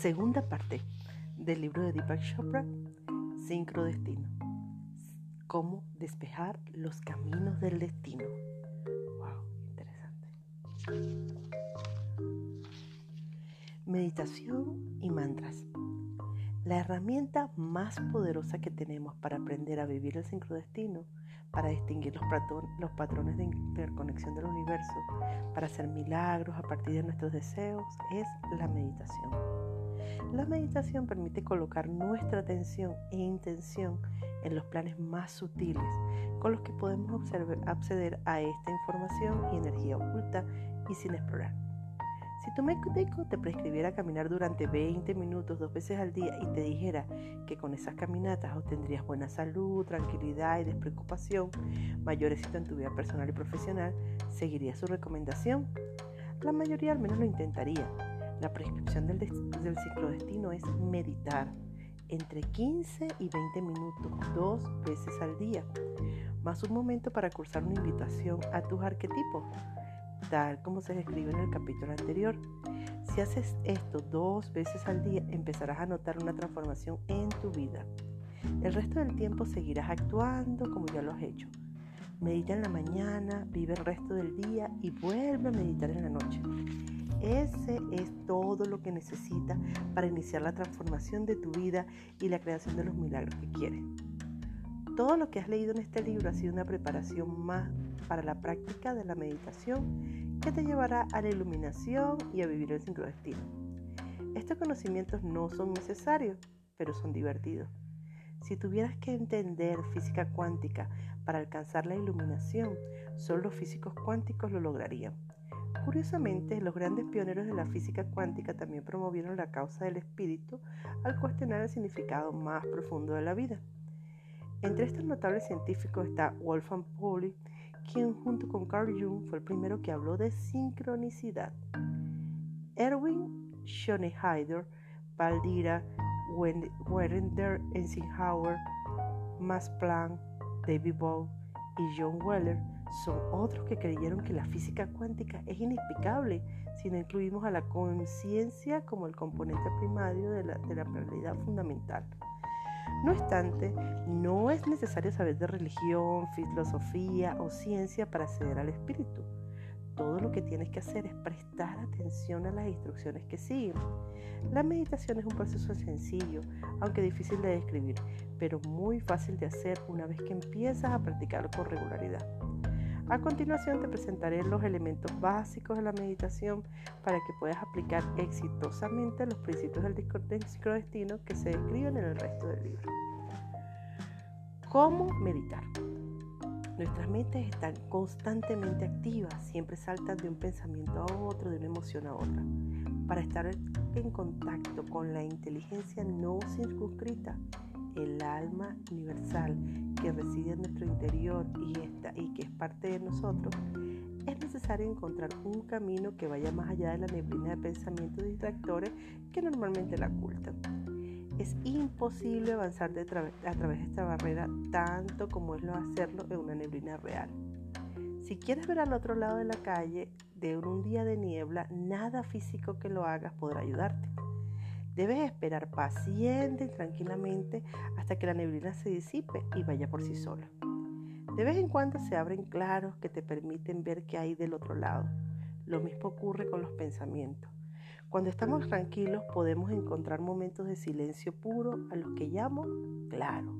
[0.00, 0.80] Segunda parte
[1.36, 2.64] del libro de Deepak Chopra,
[3.46, 4.26] Sincrodestino.
[5.46, 8.24] Cómo despejar los caminos del destino.
[9.18, 10.26] Wow, interesante.
[13.84, 15.66] Meditación y mantras.
[16.64, 21.04] La herramienta más poderosa que tenemos para aprender a vivir el sincrodestino,
[21.50, 22.24] para distinguir los,
[22.78, 24.94] los patrones de interconexión del universo,
[25.52, 28.26] para hacer milagros a partir de nuestros deseos, es
[28.58, 29.79] la meditación.
[30.32, 34.00] La meditación permite colocar nuestra atención e intención
[34.44, 35.82] en los planes más sutiles
[36.40, 37.22] con los que podemos
[37.66, 40.44] acceder a esta información y energía oculta
[40.88, 41.54] y sin explorar.
[42.44, 46.62] Si tu médico te prescribiera caminar durante 20 minutos dos veces al día y te
[46.62, 47.04] dijera
[47.46, 51.50] que con esas caminatas obtendrías buena salud, tranquilidad y despreocupación,
[52.02, 53.94] mayor éxito en tu vida personal y profesional,
[54.30, 55.68] ¿seguirías su recomendación?
[56.40, 57.86] La mayoría al menos lo intentaría.
[58.40, 61.52] La prescripción del, del ciclodestino es meditar
[62.08, 65.64] entre 15 y 20 minutos dos veces al día,
[66.42, 69.44] más un momento para cursar una invitación a tus arquetipos
[70.30, 72.36] tal como se describe en el capítulo anterior.
[73.12, 77.84] Si haces esto dos veces al día, empezarás a notar una transformación en tu vida.
[78.62, 81.48] El resto del tiempo seguirás actuando como ya lo has hecho.
[82.20, 86.10] Medita en la mañana, vive el resto del día y vuelve a meditar en la
[86.10, 86.40] noche.
[87.22, 89.58] Ese es todo lo que necesitas
[89.94, 91.86] para iniciar la transformación de tu vida
[92.20, 93.82] y la creación de los milagros que quieres.
[94.96, 97.70] Todo lo que has leído en este libro ha sido una preparación más
[98.08, 102.72] para la práctica de la meditación que te llevará a la iluminación y a vivir
[102.72, 103.38] el sincrodestino.
[104.34, 106.38] Estos conocimientos no son necesarios,
[106.76, 107.68] pero son divertidos.
[108.42, 110.88] Si tuvieras que entender física cuántica
[111.24, 112.74] para alcanzar la iluminación,
[113.16, 115.14] solo los físicos cuánticos lo lograrían.
[115.84, 120.60] Curiosamente, los grandes pioneros de la física cuántica también promovieron la causa del espíritu
[121.04, 123.60] al cuestionar el significado más profundo de la vida.
[124.62, 127.34] Entre estos notables científicos está Wolfgang Pauli,
[127.92, 131.52] quien junto con Carl Jung fue el primero que habló de sincronicidad.
[132.76, 134.66] Erwin Schoneheider,
[135.16, 135.82] Valdira,
[136.88, 138.56] Werender Eisenhower,
[139.38, 140.20] Max Planck,
[140.66, 141.30] David Bowie
[141.78, 142.58] y John Weller
[143.04, 146.42] son otros que creyeron que la física cuántica es inexplicable
[146.82, 152.04] si no incluimos a la conciencia como el componente primario de la, de realidad fundamental.
[153.04, 153.72] No obstante,
[154.06, 159.22] no es necesario saber de religión, filosofía o ciencia para acceder al espíritu.
[159.94, 163.74] Todo lo que tienes que hacer es prestar atención a las instrucciones que siguen.
[164.52, 166.40] La meditación es un proceso sencillo,
[166.80, 167.94] aunque difícil de describir,
[168.38, 172.39] pero muy fácil de hacer una vez que empiezas a practicarlo con regularidad.
[173.10, 176.62] A continuación te presentaré los elementos básicos de la meditación
[177.02, 182.46] para que puedas aplicar exitosamente los principios del destino que se describen en el resto
[182.46, 182.88] del libro.
[184.68, 185.64] ¿Cómo meditar?
[186.78, 192.06] Nuestras mentes están constantemente activas, siempre saltan de un pensamiento a otro, de una emoción
[192.06, 192.44] a otra.
[193.08, 193.50] Para estar
[193.96, 197.36] en contacto con la inteligencia no circunscrita,
[197.96, 199.56] el alma universal
[200.00, 203.54] que reside en nuestro interior y, y que es parte de nosotros,
[204.26, 208.90] es necesario encontrar un camino que vaya más allá de la neblina de pensamientos distractores
[209.32, 210.56] que normalmente la ocultan.
[211.38, 216.54] Es imposible avanzar a través de esta barrera tanto como es lo hacerlo en una
[216.54, 217.30] neblina real.
[218.22, 222.22] Si quieres ver al otro lado de la calle de un día de niebla, nada
[222.22, 224.19] físico que lo hagas podrá ayudarte.
[224.94, 227.62] Debes esperar paciente y tranquilamente
[227.96, 230.48] hasta que la neblina se disipe y vaya por sí sola.
[231.36, 234.74] De vez en cuando se abren claros que te permiten ver qué hay del otro
[234.74, 235.08] lado.
[235.64, 237.50] Lo mismo ocurre con los pensamientos.
[238.10, 242.66] Cuando estamos tranquilos podemos encontrar momentos de silencio puro a los que llamo
[243.08, 243.54] claro.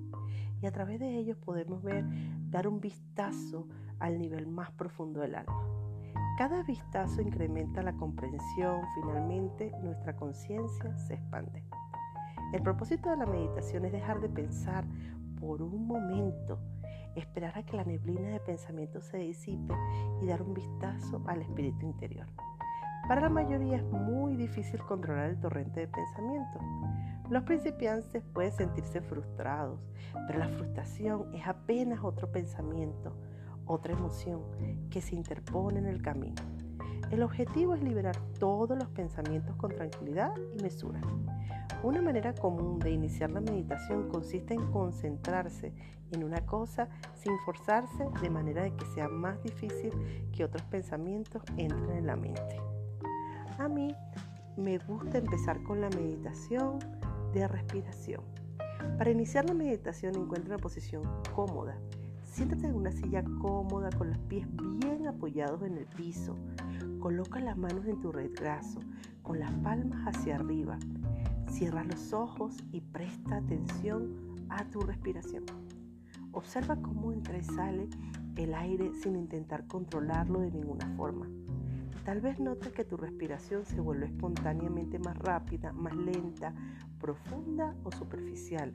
[0.61, 2.05] Y a través de ellos podemos ver,
[2.51, 3.69] dar un vistazo
[4.01, 5.70] al nivel más profundo del alma.
[6.41, 11.63] Cada vistazo incrementa la comprensión, finalmente nuestra conciencia se expande.
[12.55, 14.87] El propósito de la meditación es dejar de pensar
[15.39, 16.59] por un momento,
[17.15, 19.75] esperar a que la neblina de pensamiento se disipe
[20.23, 22.27] y dar un vistazo al espíritu interior.
[23.07, 26.59] Para la mayoría es muy difícil controlar el torrente de pensamiento.
[27.29, 29.79] Los principiantes pueden sentirse frustrados,
[30.27, 33.15] pero la frustración es apenas otro pensamiento,
[33.71, 34.43] otra emoción
[34.91, 36.43] que se interpone en el camino.
[37.11, 41.01] El objetivo es liberar todos los pensamientos con tranquilidad y mesura.
[41.83, 45.73] Una manera común de iniciar la meditación consiste en concentrarse
[46.13, 49.93] en una cosa sin forzarse de manera de que sea más difícil
[50.33, 52.61] que otros pensamientos entren en la mente.
[53.59, 53.95] A mí
[54.57, 56.79] me gusta empezar con la meditación
[57.33, 58.23] de respiración.
[58.99, 61.03] Para iniciar la meditación encuentra una posición
[61.35, 61.79] cómoda.
[62.31, 64.47] Siéntate en una silla cómoda con los pies
[64.79, 66.37] bien apoyados en el piso.
[67.01, 68.79] Coloca las manos en tu retraso
[69.23, 70.79] con las palmas hacia arriba.
[71.49, 75.45] Cierra los ojos y presta atención a tu respiración.
[76.31, 77.89] Observa cómo entra y sale
[78.37, 81.27] el aire sin intentar controlarlo de ninguna forma.
[82.05, 86.55] Tal vez notes que tu respiración se vuelve espontáneamente más rápida, más lenta,
[87.01, 88.73] profunda o superficial,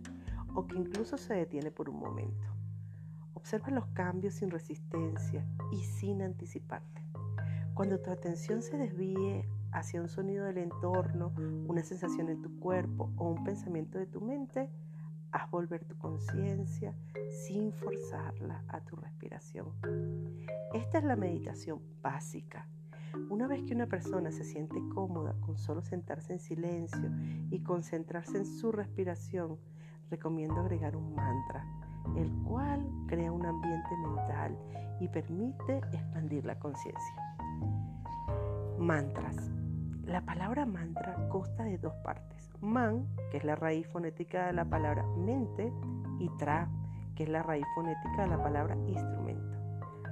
[0.53, 2.54] o que incluso se detiene por un momento.
[3.35, 7.03] Observa los cambios sin resistencia y sin anticiparte.
[7.75, 11.33] Cuando tu atención se desvíe hacia un sonido del entorno,
[11.67, 14.71] una sensación en tu cuerpo o un pensamiento de tu mente,
[15.31, 16.95] haz volver tu conciencia
[17.45, 19.67] sin forzarla a tu respiración.
[20.73, 22.67] Esta es la meditación básica.
[23.29, 27.11] Una vez que una persona se siente cómoda con solo sentarse en silencio
[27.49, 29.57] y concentrarse en su respiración,
[30.09, 31.65] recomiendo agregar un mantra,
[32.15, 34.57] el cual crea un ambiente mental
[34.99, 37.15] y permite expandir la conciencia.
[38.79, 39.51] Mantras.
[40.03, 42.49] La palabra mantra consta de dos partes.
[42.61, 45.73] Man, que es la raíz fonética de la palabra mente,
[46.19, 46.69] y tra,
[47.15, 49.57] que es la raíz fonética de la palabra instrumento.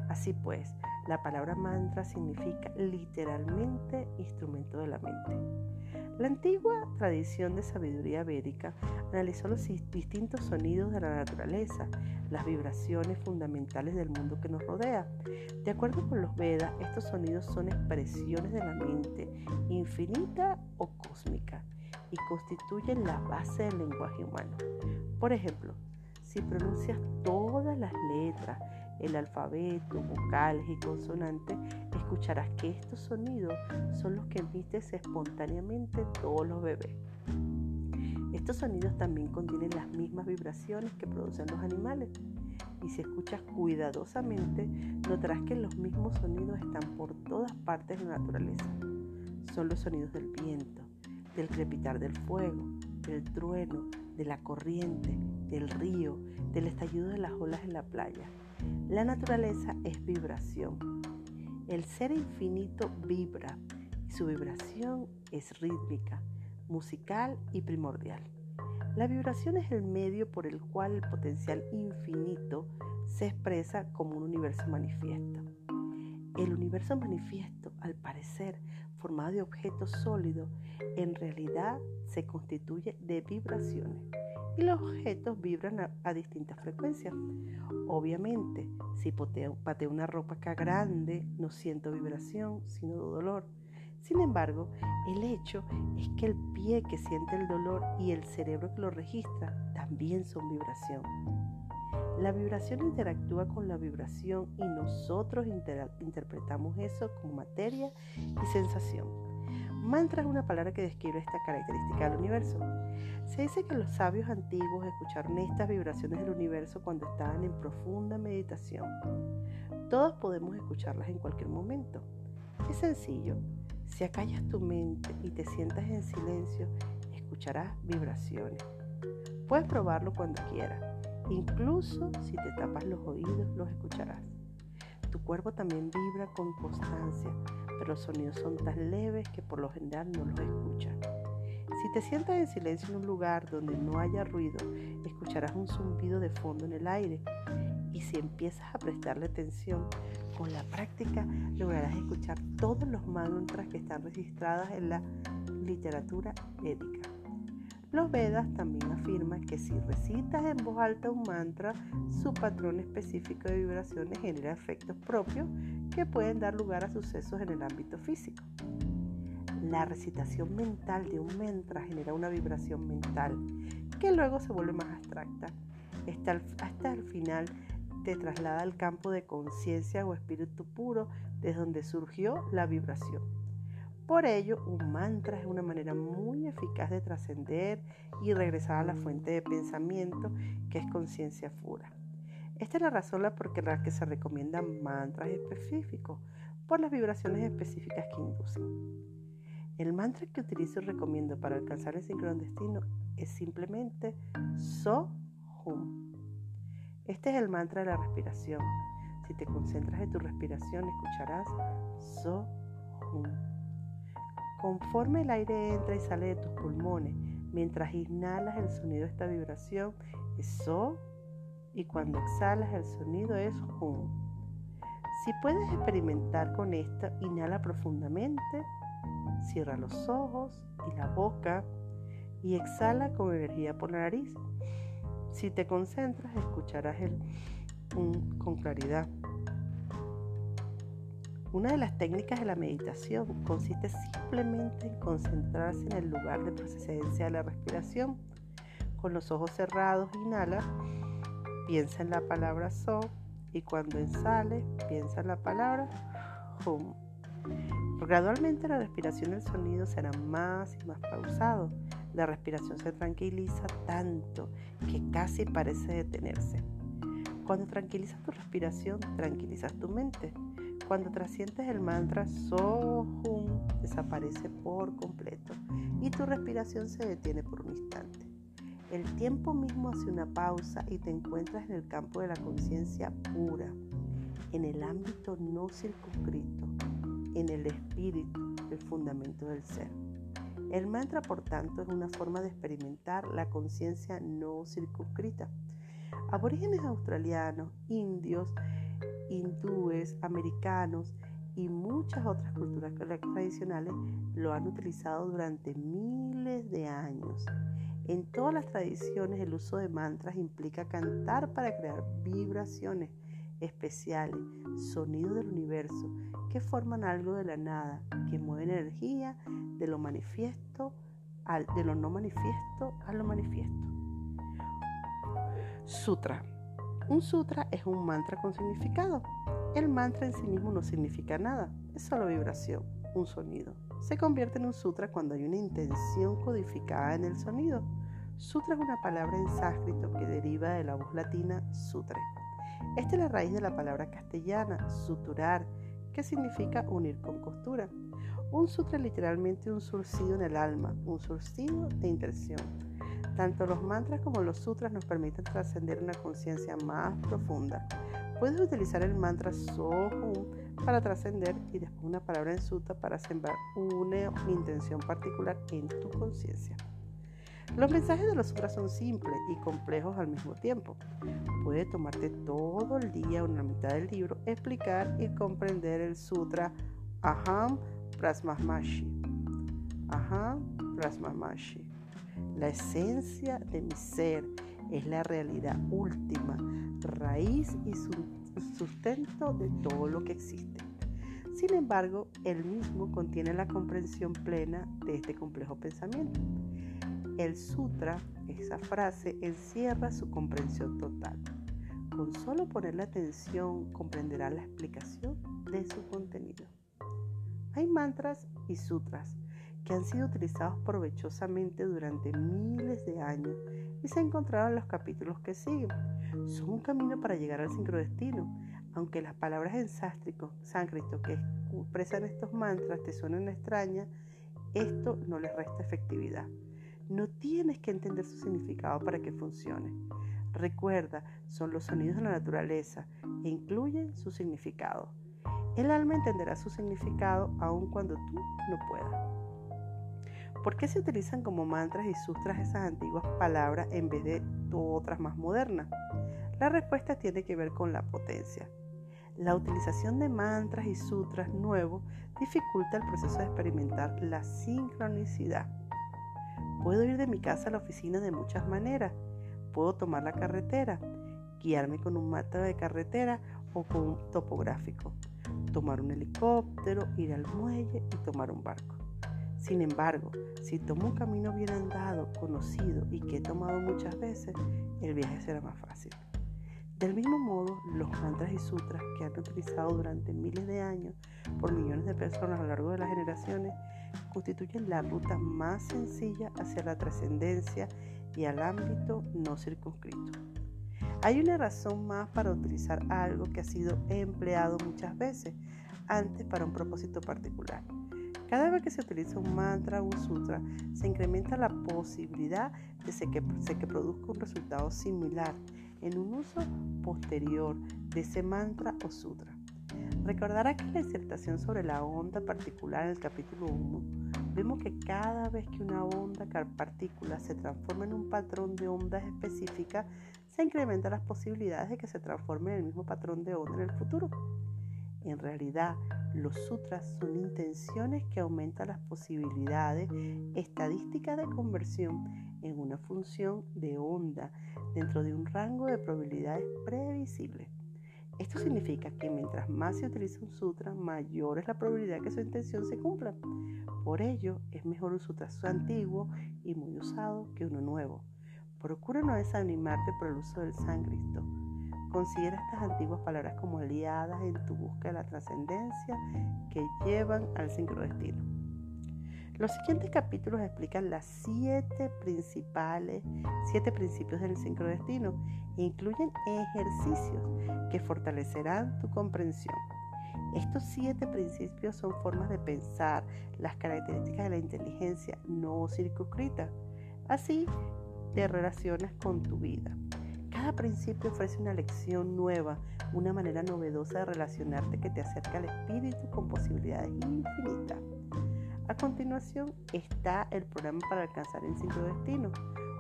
[0.10, 0.74] Así pues,
[1.08, 5.83] la palabra mantra significa literalmente instrumento de la mente.
[6.20, 8.76] La antigua tradición de sabiduría védica
[9.12, 11.88] analizó los distintos sonidos de la naturaleza,
[12.30, 15.08] las vibraciones fundamentales del mundo que nos rodea.
[15.66, 19.28] De acuerdo con los Vedas, estos sonidos son expresiones de la mente,
[19.70, 21.64] infinita o cósmica,
[22.12, 24.56] y constituyen la base del lenguaje humano.
[25.20, 25.74] Por ejemplo,
[26.22, 28.60] si pronuncias todas las letras,
[29.00, 31.58] el alfabeto, vocales y consonantes,
[31.96, 33.54] escucharás que estos sonidos
[33.94, 36.96] son los que emites espontáneamente todos los bebés.
[38.34, 42.10] Estos sonidos también contienen las mismas vibraciones que producen los animales.
[42.84, 44.66] Y si escuchas cuidadosamente,
[45.08, 48.66] notarás que los mismos sonidos están por todas partes de la naturaleza.
[49.54, 50.82] Son los sonidos del viento,
[51.36, 52.66] del crepitar del fuego,
[53.08, 53.86] del trueno,
[54.18, 55.18] de la corriente,
[55.50, 56.18] del río,
[56.52, 58.28] del estallido de las olas en la playa.
[58.90, 60.78] La naturaleza es vibración.
[61.68, 63.58] El ser infinito vibra
[64.08, 66.22] y su vibración es rítmica,
[66.68, 68.22] musical y primordial.
[68.96, 72.68] La vibración es el medio por el cual el potencial infinito
[73.08, 75.42] se expresa como un universo manifiesto.
[76.38, 78.60] El universo manifiesto, al parecer
[79.00, 80.50] formado de objetos sólidos,
[80.98, 84.04] en realidad se constituye de vibraciones
[84.58, 87.14] y los objetos vibran a, distintas frecuencias.
[87.88, 89.58] Obviamente, si pateo,
[89.90, 93.46] una ropa grande, no siento vibración, sino dolor.
[94.02, 94.70] Sin embargo,
[95.08, 95.64] el hecho
[95.98, 100.26] es que el pie que siente el dolor y el cerebro que lo registra también
[100.26, 101.04] son vibración.
[102.20, 109.33] La vibración interactúa con la vibración y nosotros interpretamos eso como materia y sensación.
[109.84, 112.58] Mantra es una palabra que describe esta característica del universo.
[113.26, 118.18] Se dice que los sabios antiguos escucharon estas vibraciones del universo cuando estaban en profunda
[118.18, 118.90] meditación.
[119.90, 122.02] Todos podemos escucharlas en cualquier momento.
[122.70, 123.36] Es sencillo.
[123.86, 126.70] Si acallas tu mente y te sientas en silencio,
[127.14, 128.66] escucharás vibraciones.
[129.50, 130.82] Puedes probarlo cuando quieras.
[131.30, 134.33] Incluso si te tapas los oídos, los escucharás.
[135.14, 137.32] Tu cuerpo también vibra con constancia
[137.68, 141.00] pero los sonidos son tan leves que por lo general no los escuchan.
[141.82, 144.58] Si te sientas en silencio en un lugar donde no haya ruido,
[145.06, 147.20] escucharás un zumbido de fondo en el aire.
[147.92, 149.86] Y si empiezas a prestarle atención,
[150.36, 151.28] con la práctica
[151.58, 155.02] lograrás escuchar todos los mantras que están registrados en la
[155.64, 157.03] literatura védica.
[157.94, 161.76] Los Vedas también afirman que si recitas en voz alta un mantra,
[162.24, 165.48] su patrón específico de vibraciones genera efectos propios
[165.94, 168.44] que pueden dar lugar a sucesos en el ámbito físico.
[169.62, 173.38] La recitación mental de un mantra genera una vibración mental
[174.00, 175.54] que luego se vuelve más abstracta.
[176.64, 177.46] Hasta el final
[178.04, 181.10] te traslada al campo de conciencia o espíritu puro
[181.42, 183.43] desde donde surgió la vibración.
[184.08, 187.82] Por ello, un mantra es una manera muy eficaz de trascender
[188.22, 190.32] y regresar a la fuente de pensamiento
[190.70, 191.90] que es conciencia pura.
[192.58, 196.20] Esta es la razón por la que se recomiendan mantras específicos,
[196.68, 198.64] por las vibraciones específicas que inducen.
[199.78, 202.82] El mantra que utilizo y recomiendo para alcanzar el sincrodestino
[203.18, 204.16] es simplemente
[204.58, 206.14] So-Hum.
[207.06, 208.62] Este es el mantra de la respiración.
[209.28, 211.48] Si te concentras en tu respiración, escucharás
[212.24, 213.53] So-Hum.
[214.64, 217.14] Conforme el aire entra y sale de tus pulmones,
[217.52, 219.94] mientras inhalas el sonido de esta vibración
[220.38, 220.98] es So
[221.74, 224.08] y cuando exhalas el sonido es Hum.
[225.26, 228.64] Si puedes experimentar con esto, inhala profundamente,
[229.52, 231.66] cierra los ojos y la boca
[232.42, 234.34] y exhala con energía por la nariz.
[235.32, 237.20] Si te concentras, escucharás el
[237.98, 239.10] Hum con claridad.
[241.54, 246.52] Una de las técnicas de la meditación consiste simplemente en concentrarse en el lugar de
[246.52, 248.18] procedencia de la respiración.
[249.00, 250.62] Con los ojos cerrados, inhala,
[251.68, 253.02] piensa en la palabra so
[253.52, 255.88] y cuando exhale, piensa en la palabra
[256.66, 256.96] hum.
[258.00, 261.72] Gradualmente la respiración y el sonido serán más y más pausados.
[262.16, 264.50] La respiración se tranquiliza tanto
[264.90, 266.64] que casi parece detenerse.
[267.46, 270.34] Cuando tranquilizas tu respiración, tranquilizas tu mente.
[270.94, 273.48] Cuando trascientes el mantra Sohum,
[273.82, 275.56] desaparece por completo
[276.00, 278.20] y tu respiración se detiene por un instante.
[278.92, 283.12] El tiempo mismo hace una pausa y te encuentras en el campo de la conciencia
[283.34, 283.74] pura,
[284.52, 286.68] en el ámbito no circunscrito,
[287.34, 289.90] en el espíritu, el fundamento del ser.
[290.72, 295.50] El mantra, por tanto, es una forma de experimentar la conciencia no circunscrita.
[296.32, 298.54] Aborígenes australianos, indios,
[299.30, 301.14] hindúes, americanos
[301.56, 303.94] y muchas otras culturas tradicionales
[304.36, 307.46] lo han utilizado durante miles de años.
[308.06, 313.10] En todas las tradiciones el uso de mantras implica cantar para crear vibraciones
[313.60, 314.42] especiales,
[314.94, 316.12] sonidos del universo
[316.52, 319.38] que forman algo de la nada, que mueven energía
[319.78, 320.94] de lo manifiesto
[321.84, 323.74] lo no manifiesto a lo manifiesto.
[325.86, 326.53] Sutra.
[327.14, 329.22] Un sutra es un mantra con significado.
[329.76, 333.76] El mantra en sí mismo no significa nada, es solo vibración, un sonido.
[334.02, 337.84] Se convierte en un sutra cuando hay una intención codificada en el sonido.
[338.38, 342.18] Sutra es una palabra en sánscrito que deriva de la voz latina sutre.
[342.98, 345.68] Esta es la raíz de la palabra castellana, suturar,
[346.14, 347.90] que significa unir con costura.
[348.52, 352.60] Un sutra es literalmente un surcido en el alma, un surcido de intención.
[353.36, 357.88] Tanto los mantras como los sutras nos permiten trascender una conciencia más profunda.
[358.40, 360.46] Puedes utilizar el mantra Sohum
[360.86, 366.10] para trascender y después una palabra en sutra para sembrar una intención particular en tu
[366.10, 366.76] conciencia.
[367.78, 370.96] Los mensajes de los sutras son simples y complejos al mismo tiempo.
[371.64, 376.72] Puede tomarte todo el día o una mitad del libro explicar y comprender el sutra
[377.24, 377.80] Aham
[378.20, 379.08] Prasmamashi.
[380.10, 381.93] Aham Prasmamashi.
[382.58, 384.46] La esencia de mi ser
[384.92, 386.58] es la realidad última,
[387.02, 387.94] raíz y
[388.78, 390.84] sustento de todo lo que existe.
[391.56, 396.40] Sin embargo, el mismo contiene la comprensión plena de este complejo pensamiento.
[397.38, 398.18] El sutra,
[398.48, 401.40] esa frase, encierra su comprensión total.
[402.16, 405.38] Con solo poner la atención comprenderá la explicación
[405.72, 406.66] de su contenido.
[407.74, 409.43] Hay mantras y sutras
[409.84, 413.56] que han sido utilizados provechosamente durante miles de años
[414.02, 415.90] y se encontraron en los capítulos que siguen.
[416.48, 418.48] Son un camino para llegar al sincrodestino,
[418.96, 421.38] aunque las palabras en sánscrito que
[421.74, 424.08] expresan estos mantras te suenen extrañas,
[424.74, 426.48] esto no les resta efectividad.
[427.10, 429.94] No tienes que entender su significado para que funcione.
[430.54, 433.08] Recuerda, son los sonidos de la naturaleza
[433.44, 435.10] e incluyen su significado.
[435.76, 439.33] El alma entenderá su significado aun cuando tú no puedas.
[440.64, 444.42] ¿Por qué se utilizan como mantras y sutras esas antiguas palabras en vez de
[444.72, 445.90] otras más modernas?
[446.58, 448.70] La respuesta tiene que ver con la potencia.
[449.36, 452.02] La utilización de mantras y sutras nuevos
[452.40, 455.68] dificulta el proceso de experimentar la sincronicidad.
[456.82, 459.12] Puedo ir de mi casa a la oficina de muchas maneras.
[459.74, 460.98] Puedo tomar la carretera,
[461.62, 463.42] guiarme con un mapa de carretera
[463.74, 465.12] o con un topográfico,
[465.74, 469.03] tomar un helicóptero, ir al muelle y tomar un barco.
[469.64, 470.30] Sin embargo,
[470.62, 474.54] si tomo un camino bien andado, conocido y que he tomado muchas veces,
[475.02, 476.12] el viaje será más fácil.
[477.00, 481.14] Del mismo modo, los mantras y sutras que han utilizado durante miles de años
[481.62, 483.72] por millones de personas a lo largo de las generaciones
[484.34, 487.88] constituyen la ruta más sencilla hacia la trascendencia
[488.36, 490.40] y al ámbito no circunscrito.
[491.22, 495.54] Hay una razón más para utilizar algo que ha sido empleado muchas veces
[496.08, 497.82] antes para un propósito particular.
[498.54, 500.62] Cada vez que se utiliza un mantra o un sutra,
[500.94, 502.72] se incrementa la posibilidad
[503.04, 503.42] de que,
[503.80, 505.56] que produzca un resultado similar
[506.02, 506.62] en un uso
[507.02, 507.76] posterior
[508.10, 509.52] de ese mantra o sutra.
[510.24, 514.02] Recordará que la disertación sobre la onda particular en el capítulo 1
[514.54, 516.46] vemos que cada vez que una onda
[516.78, 520.06] partícula se transforma en un patrón de ondas específica,
[520.50, 523.90] se incrementan las posibilidades de que se transforme en el mismo patrón de onda en
[523.90, 524.30] el futuro.
[525.26, 525.96] En realidad,
[526.34, 530.10] los sutras son intenciones que aumentan las posibilidades
[530.56, 532.26] estadísticas de conversión
[532.62, 534.52] en una función de onda
[534.96, 537.70] dentro de un rango de probabilidades previsibles.
[538.40, 542.42] Esto significa que mientras más se utiliza un sutra, mayor es la probabilidad que su
[542.42, 543.34] intención se cumpla.
[544.04, 546.28] Por ello, es mejor un sutra antiguo
[546.64, 548.24] y muy usado que uno nuevo.
[548.82, 551.63] Procura no desanimarte por el uso del sánscrito.
[552.14, 556.16] Considera estas antiguas palabras como aliadas en tu búsqueda de la trascendencia
[556.70, 558.38] que llevan al sincrodestino.
[559.58, 563.24] Los siguientes capítulos explican las siete principales,
[563.72, 565.34] siete principios del sincrodestino
[565.76, 567.42] e incluyen ejercicios
[567.92, 569.76] que fortalecerán tu comprensión.
[570.56, 573.24] Estos siete principios son formas de pensar,
[573.58, 576.70] las características de la inteligencia no circunscrita.
[577.28, 577.66] Así
[578.36, 579.98] te relacionas con tu vida.
[580.54, 582.78] Cada principio ofrece una lección nueva,
[583.12, 587.98] una manera novedosa de relacionarte que te acerca al espíritu con posibilidades infinitas.
[588.88, 592.52] A continuación está el programa para alcanzar el destino,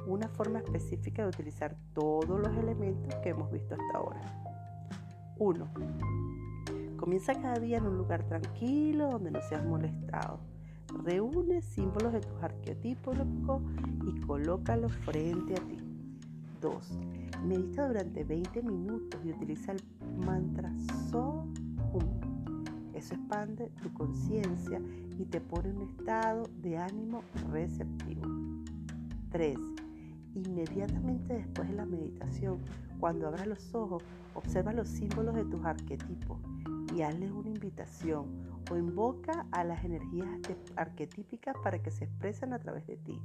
[0.07, 4.22] una forma específica de utilizar todos los elementos que hemos visto hasta ahora.
[5.38, 5.67] 1.
[6.98, 10.39] Comienza cada día en un lugar tranquilo donde no seas molestado.
[11.03, 13.15] Reúne símbolos de tus arqueotipos
[14.07, 15.77] y colócalos frente a ti.
[16.62, 17.00] 2.
[17.43, 19.83] Medita durante 20 minutos y utiliza el
[20.25, 20.71] mantra
[21.12, 21.45] So
[22.93, 24.81] Eso expande tu conciencia
[25.17, 27.21] y te pone en un estado de ánimo
[27.51, 28.21] receptivo.
[29.31, 29.57] 3.
[30.35, 32.59] Inmediatamente después de la meditación,
[33.00, 34.03] cuando abras los ojos,
[34.35, 36.39] observa los símbolos de tus arquetipos
[36.95, 38.25] y hazles una invitación
[38.71, 40.29] o invoca a las energías
[40.77, 43.19] arquetípicas para que se expresen a través de ti.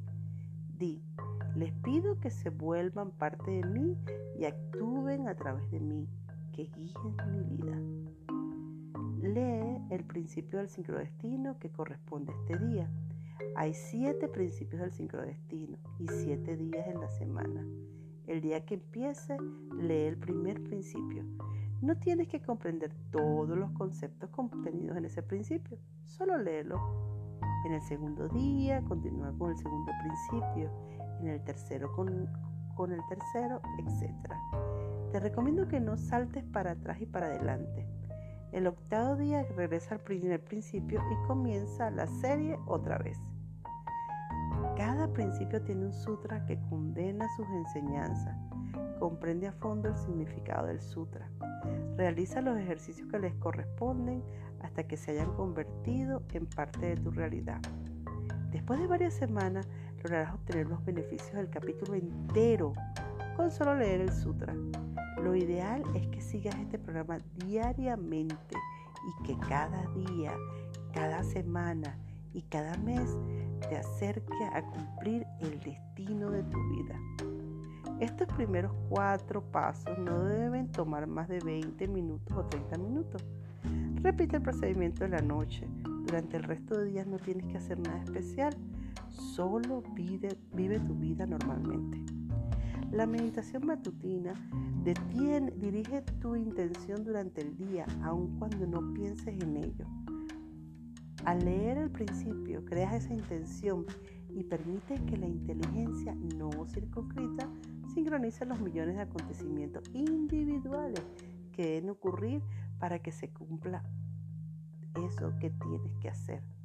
[0.76, 1.02] Di,
[1.58, 3.96] les pido que se vuelvan parte de mí
[4.38, 6.06] y actúen a través de mí,
[6.52, 7.76] que guíen mi vida.
[9.20, 12.88] Lee el principio del sincrodestino que corresponde a este día.
[13.56, 17.66] Hay siete principios del sincrodestino y siete días en la semana.
[18.28, 19.36] El día que empiece,
[19.80, 21.24] lee el primer principio.
[21.82, 26.78] No tienes que comprender todos los conceptos contenidos en ese principio, solo léelo.
[27.66, 30.97] En el segundo día, continúa con el segundo principio.
[31.20, 32.28] En el tercero, con,
[32.74, 34.14] con el tercero, etc.
[35.12, 37.86] Te recomiendo que no saltes para atrás y para adelante.
[38.52, 43.18] El octavo día regresa al primer principio y comienza la serie otra vez.
[44.76, 48.36] Cada principio tiene un sutra que condena sus enseñanzas.
[48.98, 51.28] Comprende a fondo el significado del sutra.
[51.96, 54.22] Realiza los ejercicios que les corresponden
[54.62, 57.60] hasta que se hayan convertido en parte de tu realidad.
[58.50, 59.68] Después de varias semanas
[60.02, 62.72] lograrás obtener los beneficios del capítulo entero
[63.36, 64.54] con solo leer el sutra.
[65.22, 68.56] Lo ideal es que sigas este programa diariamente
[69.08, 70.32] y que cada día,
[70.92, 71.96] cada semana
[72.32, 73.16] y cada mes
[73.68, 76.98] te acerque a cumplir el destino de tu vida.
[78.00, 83.24] Estos primeros cuatro pasos no deben tomar más de 20 minutos o 30 minutos.
[84.02, 85.66] Repite el procedimiento de la noche.
[86.06, 88.56] Durante el resto de días no tienes que hacer nada especial.
[89.08, 90.28] Solo vive,
[90.80, 91.98] tu vida normalmente.
[92.90, 94.32] La meditación matutina
[94.82, 99.86] detiene, dirige tu intención durante el día, aun cuando no pienses en ello.
[101.24, 103.84] Al leer el principio, creas esa intención
[104.30, 107.48] y permite que la inteligencia no circunscrita
[107.92, 111.02] sincronice los millones de acontecimientos individuales
[111.52, 112.42] que deben ocurrir
[112.78, 113.82] para que se cumpla
[114.94, 116.57] eso que tienes que hacer.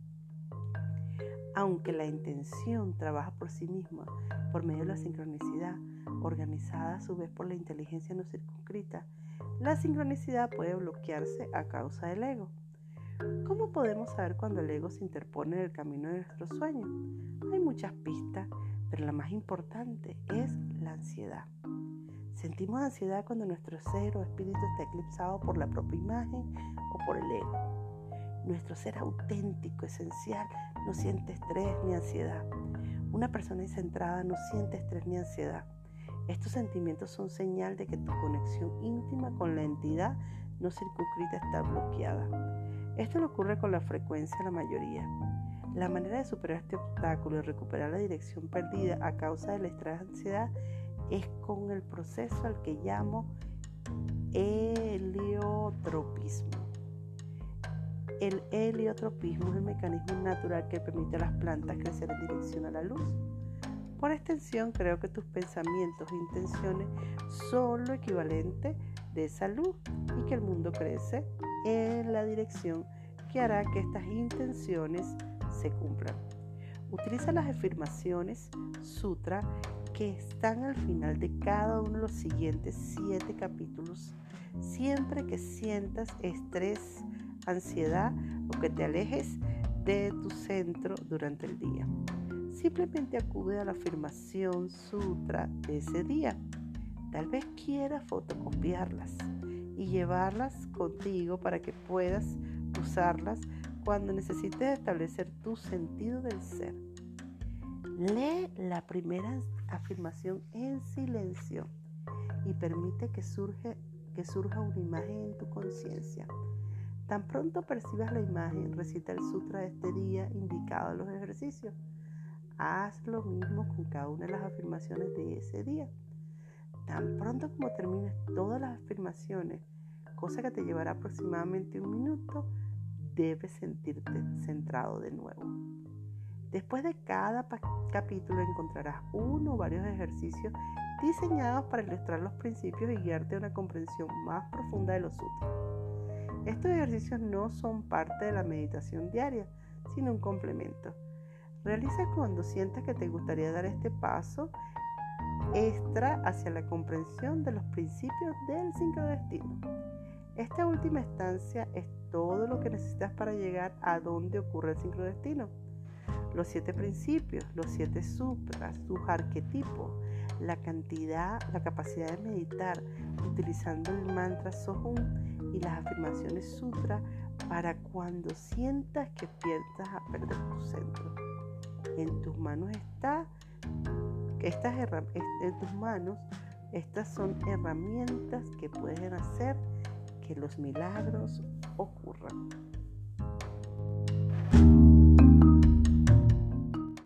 [1.56, 4.06] Aunque la intención trabaja por sí misma
[4.52, 5.76] por medio de la sincronicidad,
[6.22, 9.06] organizada a su vez por la inteligencia no circunscrita,
[9.60, 12.50] la sincronicidad puede bloquearse a causa del ego.
[13.46, 16.88] ¿Cómo podemos saber cuando el ego se interpone en el camino de nuestro sueño?
[17.52, 18.48] Hay muchas pistas,
[18.90, 21.46] pero la más importante es la ansiedad.
[22.34, 26.56] Sentimos ansiedad cuando nuestro ser o espíritu está eclipsado por la propia imagen
[26.94, 27.83] o por el ego.
[28.46, 30.48] Nuestro ser auténtico, esencial,
[30.86, 32.44] no siente estrés ni ansiedad.
[33.12, 35.66] Una persona centrada no siente estrés ni ansiedad.
[36.28, 40.18] Estos sentimientos son señal de que tu conexión íntima con la entidad
[40.60, 42.28] no circunscrita está bloqueada.
[42.98, 45.08] Esto le ocurre con la frecuencia de la mayoría.
[45.76, 50.00] La manera de superar este obstáculo y recuperar la dirección perdida a causa del estrés
[50.00, 50.52] y ansiedad
[51.10, 53.26] es con el proceso al que llamo
[54.34, 56.63] heliotropismo.
[58.28, 62.72] El heliotropismo es el mecanismo natural que permite a las plantas crecer en dirección a
[62.72, 63.02] la luz.
[64.00, 66.88] Por extensión, creo que tus pensamientos e intenciones
[67.50, 68.78] son lo equivalente
[69.14, 69.76] de esa luz
[70.18, 71.26] y que el mundo crece
[71.66, 72.86] en la dirección
[73.32, 75.18] que hará que estas intenciones
[75.62, 76.16] se cumplan.
[76.92, 78.50] Utiliza las afirmaciones
[78.82, 79.42] sutra
[79.94, 84.16] que están al final de cada uno de los siguientes siete capítulos
[84.62, 87.04] siempre que sientas estrés,
[87.46, 88.14] ansiedad
[88.48, 89.38] o que te alejes
[89.86, 91.88] de tu centro durante el día.
[92.52, 96.38] Simplemente acude a la afirmación sutra de ese día.
[97.12, 99.12] Tal vez quieras fotocopiarlas
[99.78, 102.26] y llevarlas contigo para que puedas
[102.82, 103.40] usarlas
[103.84, 106.74] cuando necesites establecer tu sentido del ser.
[107.98, 111.68] Lee la primera afirmación en silencio
[112.46, 113.78] y permite que, surge,
[114.16, 116.26] que surja una imagen en tu conciencia.
[117.14, 121.76] Tan pronto percibas la imagen, recita el sutra de este día indicado en los ejercicios.
[122.58, 125.88] Haz lo mismo con cada una de las afirmaciones de ese día.
[126.88, 129.62] Tan pronto como termines todas las afirmaciones,
[130.16, 132.48] cosa que te llevará aproximadamente un minuto,
[133.14, 134.12] debes sentirte
[134.44, 135.44] centrado de nuevo.
[136.50, 137.48] Después de cada
[137.92, 140.52] capítulo encontrarás uno o varios ejercicios
[141.04, 145.83] diseñados para ilustrar los principios y guiarte a una comprensión más profunda de los sutras.
[146.46, 149.48] Estos ejercicios no son parte de la meditación diaria,
[149.96, 150.94] sino un complemento.
[151.64, 154.50] Realiza cuando sientas que te gustaría dar este paso
[155.54, 159.62] extra hacia la comprensión de los principios del sincrodestino.
[160.36, 165.48] Esta última estancia es todo lo que necesitas para llegar a donde ocurre el sincrodestino.
[166.36, 169.92] Los siete principios, los siete sutras, sus arquetipos,
[170.42, 172.84] la cantidad, la capacidad de meditar
[173.26, 174.96] utilizando el mantra Sohum
[175.54, 177.02] y las afirmaciones sutra
[177.48, 181.16] para cuando sientas que pierdas a perder tu centro.
[181.98, 183.26] En tus manos está
[184.40, 186.18] estas en tus manos
[186.74, 189.56] estas son herramientas que pueden hacer
[190.26, 191.44] que los milagros
[191.78, 192.50] ocurran.